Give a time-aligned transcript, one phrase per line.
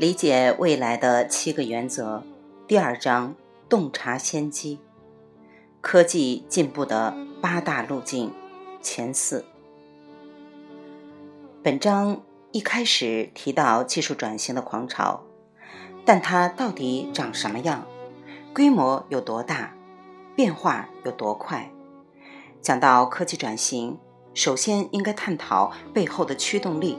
[0.00, 2.22] 理解未来的七个原则，
[2.66, 3.34] 第二章：
[3.68, 4.78] 洞察先机。
[5.82, 8.32] 科技进步的八大路径，
[8.80, 9.44] 前四。
[11.62, 15.22] 本章一开始提到技术转型的狂潮，
[16.06, 17.86] 但它到底长什么样？
[18.54, 19.74] 规模有多大？
[20.34, 21.70] 变化有多快？
[22.62, 23.98] 讲到科技转型，
[24.32, 26.98] 首先应该探讨背后的驱动力。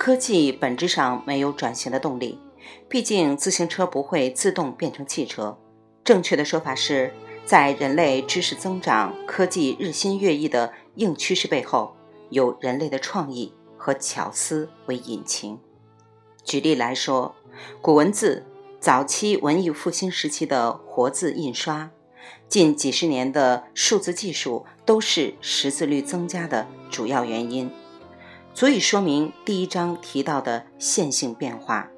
[0.00, 2.38] 科技本质上没有转型的动力，
[2.88, 5.58] 毕竟自行车不会自动变成汽车。
[6.02, 7.12] 正确的说法是，
[7.44, 11.94] 在人类知识增长、科技日新月异的硬趋势背后，
[12.30, 15.58] 有人类的创意和巧思为引擎。
[16.44, 17.34] 举例来说，
[17.82, 18.46] 古文字、
[18.80, 21.90] 早期文艺复兴时期的活字印刷、
[22.48, 27.70] 近几十年的数字技术，都是识字率增加的主要原因。
[28.52, 31.88] 足以说明第一章提到的线性变化。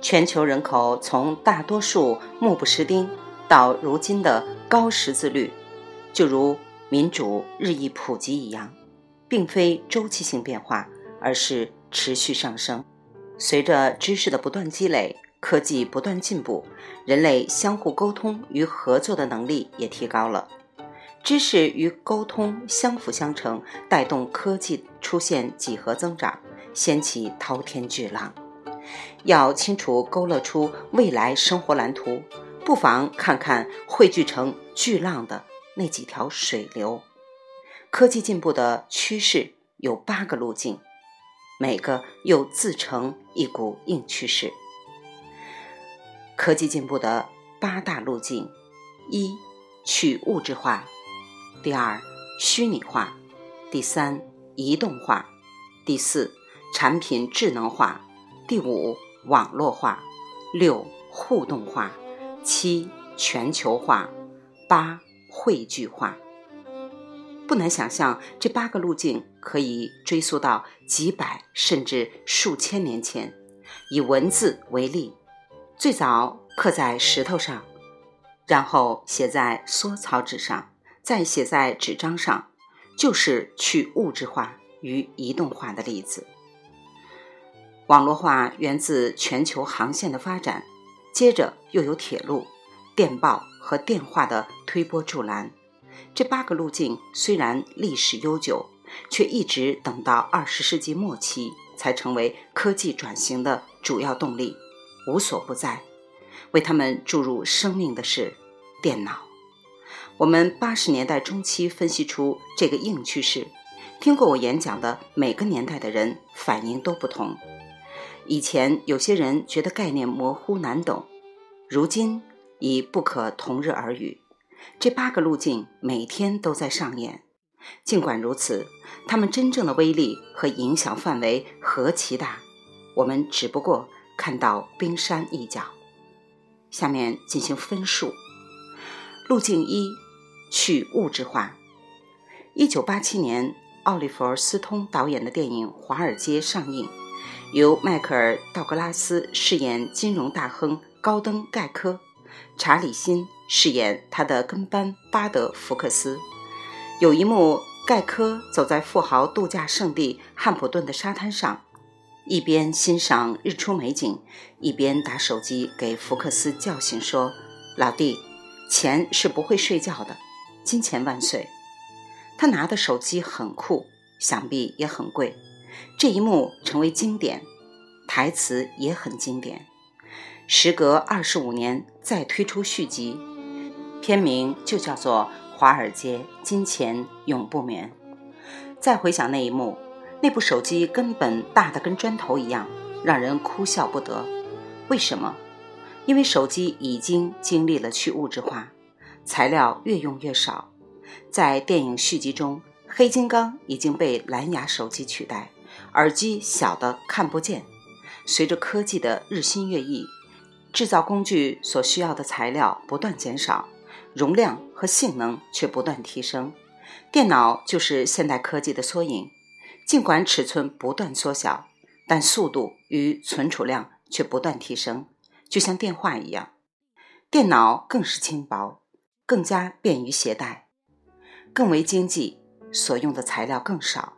[0.00, 3.08] 全球人口从大多数目不识丁
[3.48, 5.50] 到如今的高识字率，
[6.12, 6.56] 就如
[6.88, 8.72] 民主日益普及一样，
[9.28, 10.88] 并非周期性变化，
[11.20, 12.84] 而是持续上升。
[13.36, 16.64] 随着知识的不断积累，科技不断进步，
[17.04, 20.48] 人类相互沟通与合作的能力也提高了。
[21.22, 26.40] 知识与沟通相辅相成，带动科技出现几何增长，
[26.74, 28.34] 掀起滔天巨浪。
[29.24, 32.22] 要清楚勾勒出未来生活蓝图，
[32.64, 35.44] 不妨看看汇聚成巨浪的
[35.76, 37.02] 那几条水流。
[37.90, 40.80] 科技进步的趋势有八个路径，
[41.60, 44.52] 每个又自成一股硬趋势。
[46.34, 47.28] 科技进步的
[47.60, 48.48] 八大路径：
[49.10, 49.36] 一、
[49.84, 50.86] 去物质化。
[51.62, 52.00] 第二，
[52.38, 53.08] 虚拟化；
[53.70, 54.22] 第三，
[54.56, 55.26] 移动化；
[55.84, 56.32] 第四，
[56.74, 58.00] 产品智能化；
[58.48, 59.98] 第五，网络化；
[60.54, 61.90] 六，互动化；
[62.42, 64.08] 七，全球化；
[64.70, 65.00] 八，
[65.30, 66.16] 汇聚化。
[67.46, 73.34] 不难想象，这八个路径可以追溯到几百甚至数千年前。
[73.90, 75.12] 以文字为例，
[75.76, 77.62] 最早刻在石头上，
[78.46, 80.70] 然后写在缩草纸上。
[81.02, 82.48] 再写在纸张上，
[82.96, 86.26] 就是去物质化与移动化的例子。
[87.86, 90.64] 网络化源自全球航线的发展，
[91.12, 92.46] 接着又有铁路、
[92.94, 95.50] 电报和电话的推波助澜。
[96.14, 98.70] 这八个路径虽然历史悠久，
[99.10, 104.56] 却一直等到二十世纪末期才成为科技转型的主要动力，
[105.08, 105.82] 无所不在。
[106.52, 108.36] 为他们注入生命的是
[108.82, 109.29] 电脑。
[110.20, 113.46] 我们八十年代中期分析出这个硬趋势，
[114.00, 117.38] 听过我演讲的每个年代的人反应都不同。
[118.26, 121.06] 以前有些人觉得概念模糊难懂，
[121.70, 122.20] 如今
[122.58, 124.20] 已不可同日而语。
[124.78, 127.22] 这八个路径每天都在上演，
[127.82, 128.66] 尽管如此，
[129.08, 132.40] 它们真正的威力和影响范围何其大，
[132.96, 133.88] 我们只不过
[134.18, 135.62] 看到冰山一角。
[136.70, 138.12] 下面进行分数。
[139.26, 139.88] 路径一。
[140.50, 141.56] 去物质化。
[142.54, 146.88] 一九八七年，奥利弗·斯通导演的电影《华尔街》上映，
[147.54, 152.00] 由迈克尔·道格拉斯饰演金融大亨高登·盖科，
[152.58, 156.18] 查理·辛饰演他的跟班巴德·福克斯。
[157.00, 161.62] 有一幕，盖科走在富豪度假胜地汉普顿的沙滩上，
[162.26, 164.20] 一边欣赏日出美景，
[164.58, 167.32] 一边打手机给福克斯叫醒说
[167.78, 168.18] ：“老弟，
[168.68, 170.16] 钱是不会睡觉的。”
[170.64, 171.48] 金钱万岁！
[172.38, 173.86] 他拿的手机很酷，
[174.18, 175.36] 想必也很贵。
[175.98, 177.42] 这一幕成为经典，
[178.08, 179.66] 台词也很经典。
[180.46, 183.18] 时隔二十五年再推出续集，
[184.00, 187.92] 片名就叫做《华尔街金钱永不眠》。
[188.80, 189.76] 再回想那一幕，
[190.22, 192.66] 那部手机根本大的跟砖头一样，
[193.04, 194.24] 让人哭笑不得。
[194.88, 195.36] 为什么？
[196.06, 198.72] 因为手机已经经历了去物质化。
[199.30, 200.72] 材料越用越少，
[201.30, 205.52] 在电影续集中，黑金刚已经被蓝牙手机取代，
[205.94, 207.64] 耳机小的看不见。
[208.26, 210.04] 随着科技的日新月异，
[210.72, 213.68] 制造工具所需要的材料不断减少，
[214.14, 216.52] 容量和性能却不断提升。
[217.12, 219.30] 电脑就是现代科技的缩影，
[219.86, 221.68] 尽管尺寸不断缩小，
[222.08, 225.06] 但速度与存储量却不断提升，
[225.48, 226.50] 就像电话一样。
[227.30, 228.79] 电脑更是轻薄。
[229.30, 230.66] 更加便于携带，
[231.54, 232.40] 更为经济，
[232.72, 234.14] 所用的材料更少，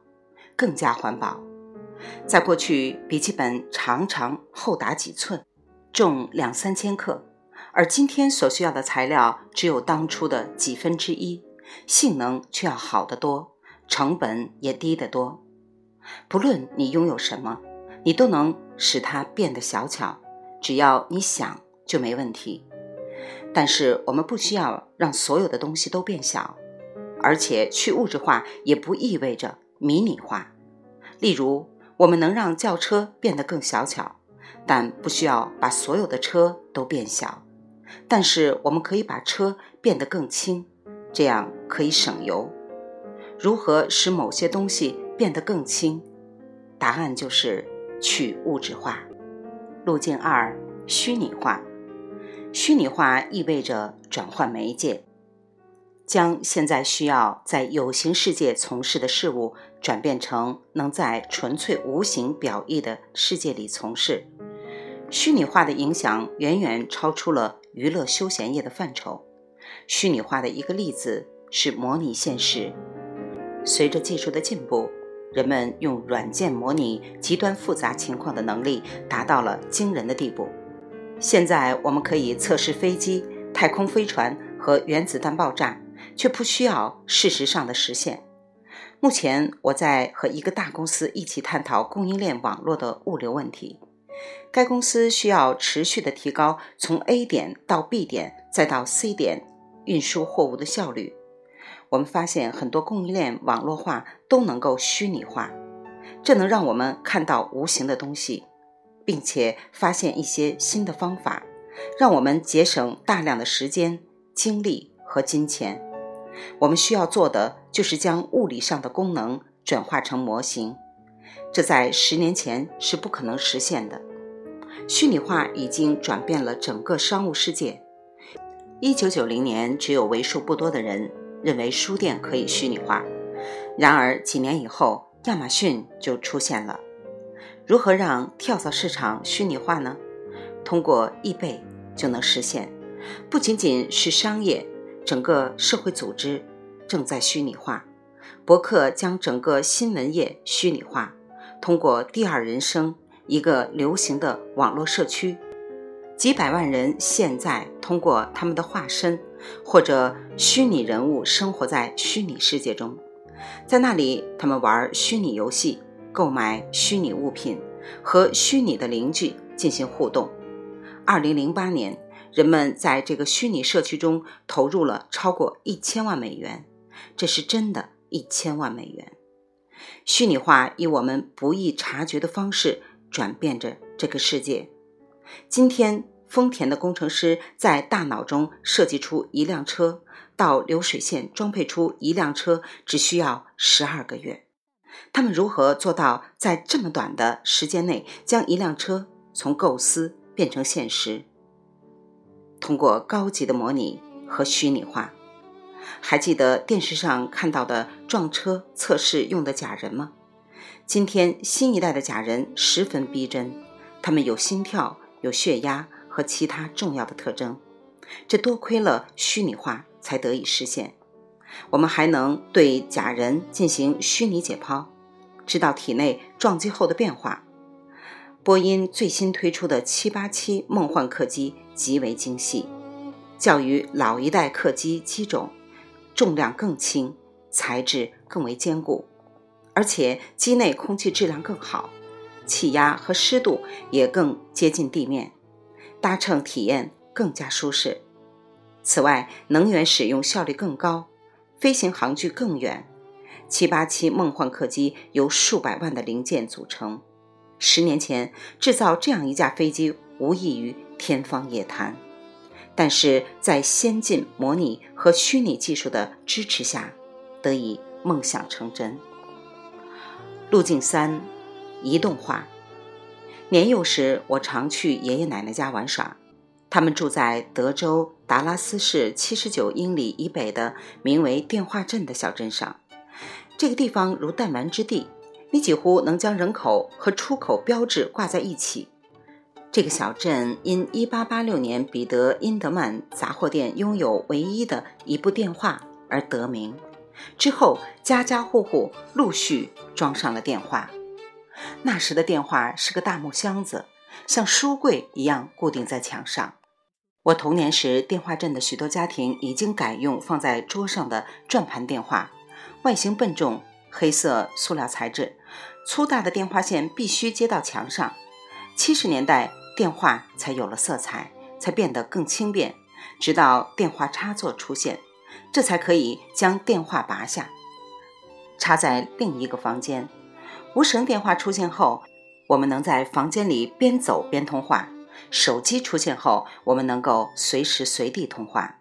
[0.56, 1.38] 更加环保。
[2.26, 5.44] 在过去，笔记本常常厚达几寸，
[5.92, 7.26] 重两三千克，
[7.74, 11.44] 而今天所需要的材料只有当初的几分之一，
[11.86, 15.44] 性能却要好得多，成本也低得多。
[16.26, 17.60] 不论你拥有什么，
[18.02, 20.18] 你都能使它变得小巧，
[20.62, 22.66] 只要你想就没问题。
[23.52, 26.56] 但是我们不需要让所有的东西都变小，
[27.20, 30.52] 而且去物质化也不意味着迷你化。
[31.18, 34.16] 例如，我们能让轿车变得更小巧，
[34.66, 37.42] 但不需要把所有的车都变小。
[38.08, 40.64] 但是我们可以把车变得更轻，
[41.12, 42.50] 这样可以省油。
[43.38, 46.02] 如何使某些东西变得更轻？
[46.78, 47.64] 答案就是
[48.00, 48.98] 去物质化。
[49.84, 51.60] 路径二：虚拟化。
[52.52, 55.04] 虚拟化意味着转换媒介，
[56.06, 64.26] 将现在需要在有形世界从事的事物转变成能在纯粹无形表意的世界里从事。
[65.08, 69.24] 虚拟化的影响远远超出了娱乐休闲业的范畴。
[69.86, 72.72] 虚拟化的一个例子是模拟现实。
[73.64, 74.90] 随着技术的进步，
[75.32, 80.48] 人们用软件模拟极端复杂情况的能力达到了惊人的地步。
[81.20, 83.24] 现在我们可以测试飞机、
[83.54, 85.80] 太空飞船和原子弹爆炸，
[86.16, 88.22] 却不需要事实上的实现。
[89.00, 93.78] 目前，我在和一个大公司一起探讨供应链网络的物流问题。
[94.52, 99.44] 该公司需要持续的提高从 A 点到 B 点再到 C 点
[99.86, 101.14] 运输货物的效率。
[101.88, 105.50] 我们发现很多供应链网络化都能够虚拟化，
[106.22, 108.44] 这能让我们看到无形的东西。
[109.12, 111.42] 并且发现一些新的方法，
[111.98, 113.98] 让我们节省大量的时间、
[114.34, 115.82] 精力和金钱。
[116.60, 120.74] 我们需要做的就是将物理上的功能转化成模型，
[121.52, 124.00] 这在十年前是不可能实现的。
[124.88, 127.82] 虚拟化已经转变了整个商务世界。
[128.80, 131.12] 一九九零年，只有为数不多的人
[131.42, 133.04] 认为书店可以虚拟化，
[133.76, 136.80] 然而几年以后，亚马逊就出现了。
[137.72, 139.96] 如何让跳蚤市场虚拟化呢？
[140.62, 141.64] 通过易贝
[141.96, 142.70] 就能实现。
[143.30, 144.66] 不仅仅是商业，
[145.06, 146.44] 整个社会组织
[146.86, 147.86] 正在虚拟化。
[148.44, 151.14] 博客将整个新闻业虚拟化，
[151.62, 152.94] 通过第二人生
[153.26, 155.38] 一个流行的网络社区，
[156.14, 159.18] 几百万人现在通过他们的化身
[159.64, 162.98] 或者虚拟人物生活在虚拟世界中，
[163.66, 165.78] 在那里他们玩虚拟游戏。
[166.12, 167.58] 购买虚拟物品
[168.02, 170.30] 和虚拟的邻居进行互动。
[171.04, 171.98] 二零零八年，
[172.32, 176.64] 人们在这个虚拟社区中投入了超过一千万美元，
[177.16, 179.12] 这是真的一千万美元。
[180.04, 184.68] 虚拟化以我们不易察觉的方式转变着这个世界。
[185.48, 190.04] 今天，丰田的工程师在大脑中设计出一辆车，
[190.36, 194.46] 到流水线装配出一辆车只需要十二个月。
[195.12, 201.24] 他们如何做到在这么短的时间内将一辆车从构思变成现实？
[202.60, 205.12] 通过高级的模拟和虚拟化。
[206.00, 210.12] 还记得电视上看到的撞车测试用的假人吗？
[210.86, 213.52] 今天新一代的假人十分逼真，
[214.00, 217.58] 他们有心跳、有血压和其他重要的特征。
[218.28, 220.94] 这多亏了虚拟化才得以实现。
[221.70, 224.86] 我们还能对假人进行虚拟解剖，
[225.46, 227.44] 知道体内撞击后的变化。
[228.44, 232.66] 波音最新推出的787梦幻客机极为精细，
[233.38, 235.50] 较于老一代客机机种，
[236.14, 237.14] 重量更轻，
[237.50, 239.04] 材质更为坚固，
[239.74, 241.90] 而且机内空气质量更好，
[242.44, 243.60] 气压和湿度
[243.92, 245.32] 也更接近地面，
[246.00, 248.00] 搭乘体验更加舒适。
[248.82, 251.06] 此外，能源使用效率更高。
[251.62, 252.88] 飞行航距更远。
[253.48, 257.00] 787梦幻客机由数百万的零件组成。
[257.56, 261.94] 十年前制造这样一架飞机无异于天方夜谭，
[262.74, 266.92] 但是在先进模拟和虚拟技术的支持下，
[267.40, 268.98] 得以梦想成真。
[270.50, 271.20] 路径三：
[271.84, 272.48] 移动化。
[273.50, 276.16] 年幼时，我常去爷爷奶奶家玩耍。
[276.72, 282.76] 他们住在德州达拉斯市七十九英里以北的名为电话镇的小镇上。
[283.58, 285.06] 这个地方如弹丸之地，
[285.50, 288.88] 你几乎能将人口和出口标志挂在一起。
[289.70, 296.74] 这个小镇因1886年彼得·因德曼杂货店拥有唯一的一部电话而得名。
[297.36, 300.90] 之后，家家户户陆续装上了电话。
[301.82, 303.84] 那时的电话是个大木箱子，
[304.26, 306.54] 像书柜一样固定在墙上。
[307.24, 312.32] 我童年时，电话镇的许多家庭已经改用放在桌上的转盘电话，
[312.82, 313.62] 外形笨重，
[313.92, 315.36] 黑色塑料材质，
[315.86, 318.12] 粗大的电话线必须接到墙上。
[318.74, 322.74] 七十年代，电话才有了色彩，才变得更轻便，
[323.20, 324.98] 直到电话插座出现，
[325.52, 327.50] 这才可以将电话拔下，
[328.58, 330.08] 插在另一个房间。
[330.74, 332.02] 无绳电话出现后，
[332.48, 334.88] 我们能在房间里边走边通话。
[335.30, 338.78] 手机出现后，我们能够随时随地通话。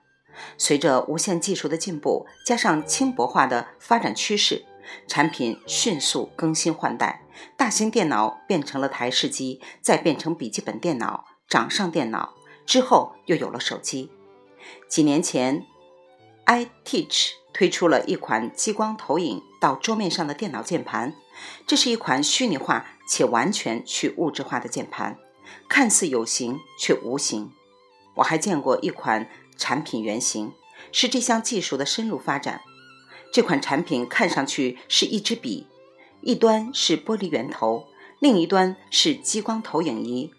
[0.58, 4.66] 随着无线技术的进步，加上轻薄化的发展趋势，
[5.08, 7.24] 产品迅速更新换代。
[7.56, 12.34] 大型电脑变成了台式机，再变成笔记本电脑、掌上电脑，
[12.66, 14.12] 之后又有了手机。
[14.88, 15.66] 几年前
[16.46, 21.14] ，iTeach 推出了一款激光投影到桌面上的电脑键盘，
[21.68, 25.18] 这是一款虚拟化且完全去物质化的键盘。
[25.70, 27.51] 看似有形却无形。
[28.15, 30.53] 我还见过一款产品原型，
[30.91, 32.62] 是这项技术的深入发展。
[33.31, 35.67] 这款产品看上去是一支笔，
[36.22, 37.88] 一端是玻璃圆头，
[38.20, 40.34] 另一端是激光投影仪。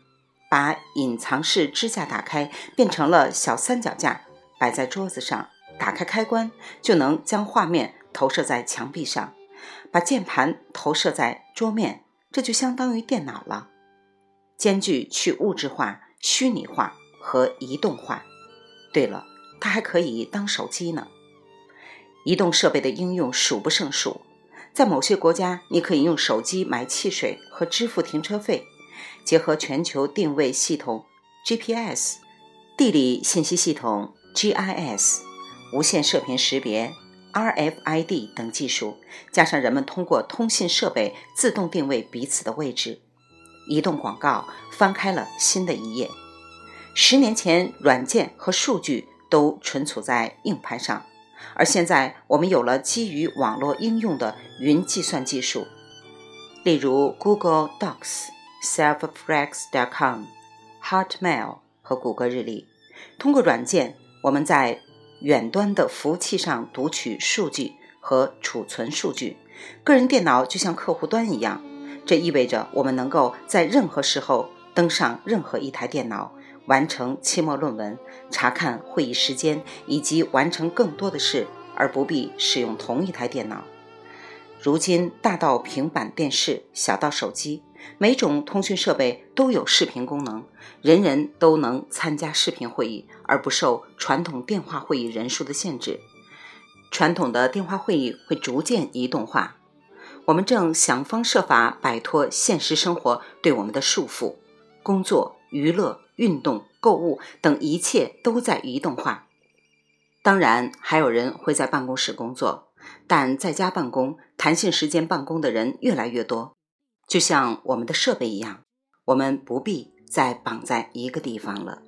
[0.51, 4.27] 把隐藏式支架打开，变成了小三脚架，
[4.59, 6.53] 摆在桌子上，打开开关
[6.83, 9.33] 就能将画面投射在墙壁上，
[9.91, 13.71] 把键盘投射在桌面，这就相当于电脑了。
[14.63, 18.25] 兼具去物质化、虚拟化和移动化。
[18.93, 19.27] 对了，
[19.61, 21.09] 它还可以当手机呢。
[22.25, 24.21] 移动设备的应用数不胜数，
[24.73, 28.65] 在某些国家，你可以用手机买汽水和支付停车费。
[29.25, 31.07] 结合全球定位系统
[31.45, 32.19] GPS、
[32.79, 35.23] 地理信息系统 GIS、
[35.75, 36.95] 无线射频识别
[37.33, 38.99] RFID 等技术，
[39.33, 43.01] 加上人们通过通信设备自动定位彼此的位置。
[43.67, 46.11] 移动广告翻开了新的一页。
[46.95, 51.05] 十年前，软件和数据都存储在硬盘上，
[51.55, 55.67] 而现在我们有了基于网络应用的云计算技术，
[56.65, 58.27] 例如 Google Docs、
[58.63, 60.25] Selfplex.com、
[60.85, 62.69] Hotmail 和谷歌日历。
[63.19, 64.81] 通过软件，我们在
[65.21, 69.39] 远端的服务器上读取数据和储存数据，
[69.83, 71.63] 个人电脑就像客户端一样。
[72.05, 76.33] 这意味着我们能够在任何时候登上任何一台电脑，
[76.67, 77.99] 完成期末论文、
[78.31, 83.65] 查看会议时间以及完成更多的事，而不必使用同一台电脑。
[84.61, 87.63] 如今，大到平板电视，小到手机，
[87.99, 90.45] 每种通讯设备都有视频功能，
[90.81, 95.99] 人人都能参加视频会议，而不受传统电话会议人数的限制。
[96.93, 99.57] 传统的电话会议会逐渐移动化。
[100.33, 104.37] 我们正想方设法摆脱现实生活对我们的束缚，
[104.83, 109.27] 工作、娱乐、运动、购物等一切都在移动化。
[110.23, 112.73] 当然，还有人会在办公室工作，
[113.07, 116.57] 但在家办公、弹性时间办公的人越来越多。
[117.07, 118.63] 就像我们的设备一样，
[119.05, 121.83] 我们不必再绑在一个地方了。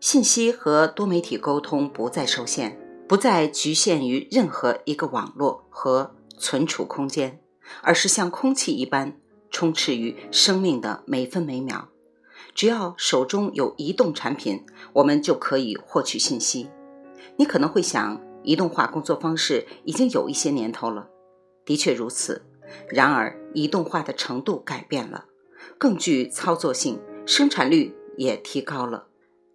[0.00, 6.14] 信息和多媒体沟通不再受限，不再局限于任何一个网络和。
[6.38, 7.38] 存储空间，
[7.80, 9.18] 而是像空气一般
[9.50, 11.88] 充斥于生命的每分每秒。
[12.54, 16.68] 只要手中有移动产品，我们就可以获取信息。
[17.36, 21.08] 你可能会想，移动化工作方式已经有一些年头了，
[21.64, 22.42] 的确如此。
[22.88, 25.26] 然而，移动化的程度改变了，
[25.78, 29.06] 更具操作性，生产率也提高了。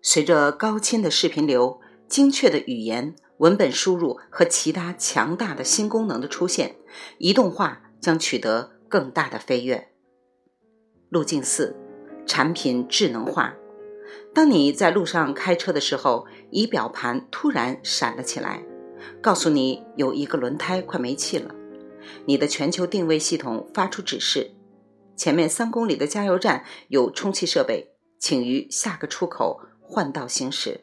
[0.02, 3.16] 随着高清的视频流、精确的语言。
[3.38, 6.78] 文本输入和其他强大的新功能的出现，
[7.20, 9.90] 移动化将取得更大的飞跃。
[11.10, 11.76] 路径四：
[12.26, 13.56] 产品智能化。
[14.34, 18.64] 当你在路上开车的时候，仪表盘突然闪了起来，
[19.22, 21.54] 告诉你有一个轮胎快没气了。
[22.26, 24.52] 你的全球定位系统发出指示：
[25.16, 30.82] 前面三公里的加油站有充气设备，请于下个出口换道行驶。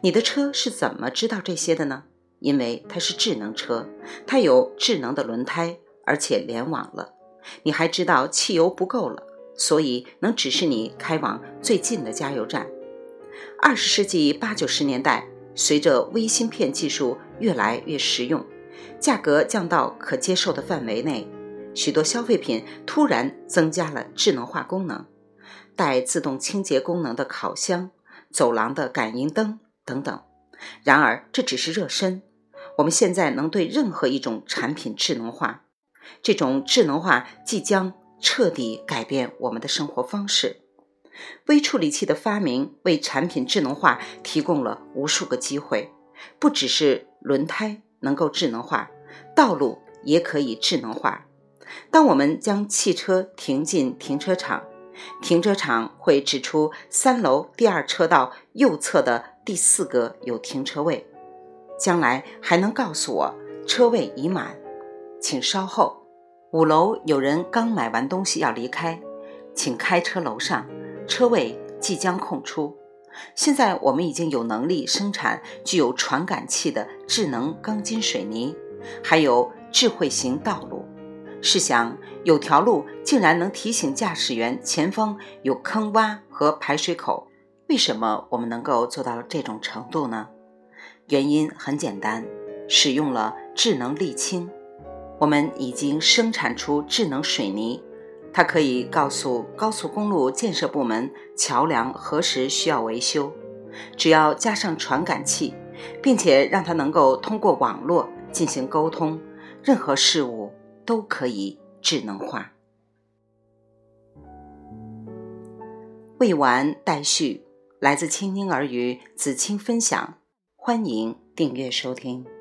[0.00, 2.04] 你的车是怎么知道这些的呢？
[2.40, 3.88] 因为它是智能车，
[4.26, 7.12] 它有智能的轮胎，而且联网了。
[7.64, 9.22] 你还知道汽油不够了，
[9.54, 12.66] 所以能指示你开往最近的加油站。
[13.60, 18.44] 二十世纪八九十年代，随着微芯片技术越来越实用，
[18.98, 21.28] 价格降到可接受的范围内，
[21.74, 25.04] 许多消费品突然增加了智能化功能，
[25.74, 27.90] 带自动清洁功能的烤箱，
[28.30, 29.60] 走廊的感应灯。
[29.84, 30.20] 等等，
[30.82, 32.22] 然而这只是热身。
[32.78, 35.62] 我们现在能对任何一种产品智能化，
[36.22, 40.60] 这种智能化即将彻底改变我们的生活方式。
[41.46, 45.90] 微处理器的发明为产品智能化提供了无数个机会，
[46.38, 48.90] 不只是轮胎能够智能化，
[49.34, 51.26] 道路也可以智能化。
[51.90, 54.64] 当我们将汽车停进停车场，
[55.22, 61.06] 停车场会指出三楼第二车道右侧的第四个有停车位，
[61.78, 63.34] 将来还能告诉我
[63.66, 64.56] 车位已满，
[65.20, 66.02] 请稍后。
[66.52, 69.00] 五楼有人刚买完东西要离开，
[69.54, 70.66] 请开车楼上。
[71.06, 72.76] 车位即将空出。
[73.34, 78.54] 现在我们已经有能力生产具有传感器的智能钢筋水泥，
[79.02, 80.84] 还有智慧型道路。
[81.42, 87.28] 试想，有条路竟然能提醒驾驶员前方有坑洼和排水口。
[87.68, 90.28] 为什么我们能够做到这种程度呢？
[91.08, 92.24] 原因很简单，
[92.68, 94.50] 使用了智能沥青。
[95.18, 97.82] 我们已经生产出智能水泥。
[98.32, 103.32] 它可以告诉高速公路建设部门桥梁何时需要维修，
[103.96, 105.54] 只要加上传感器，
[106.02, 109.18] 并且让它能够通过网络进行沟通，
[109.62, 110.52] 任何事物
[110.84, 112.52] 都可以智能化。
[116.18, 117.46] 未完待续，
[117.80, 120.18] 来自青婴儿语子青分享，
[120.56, 122.35] 欢迎订阅收听。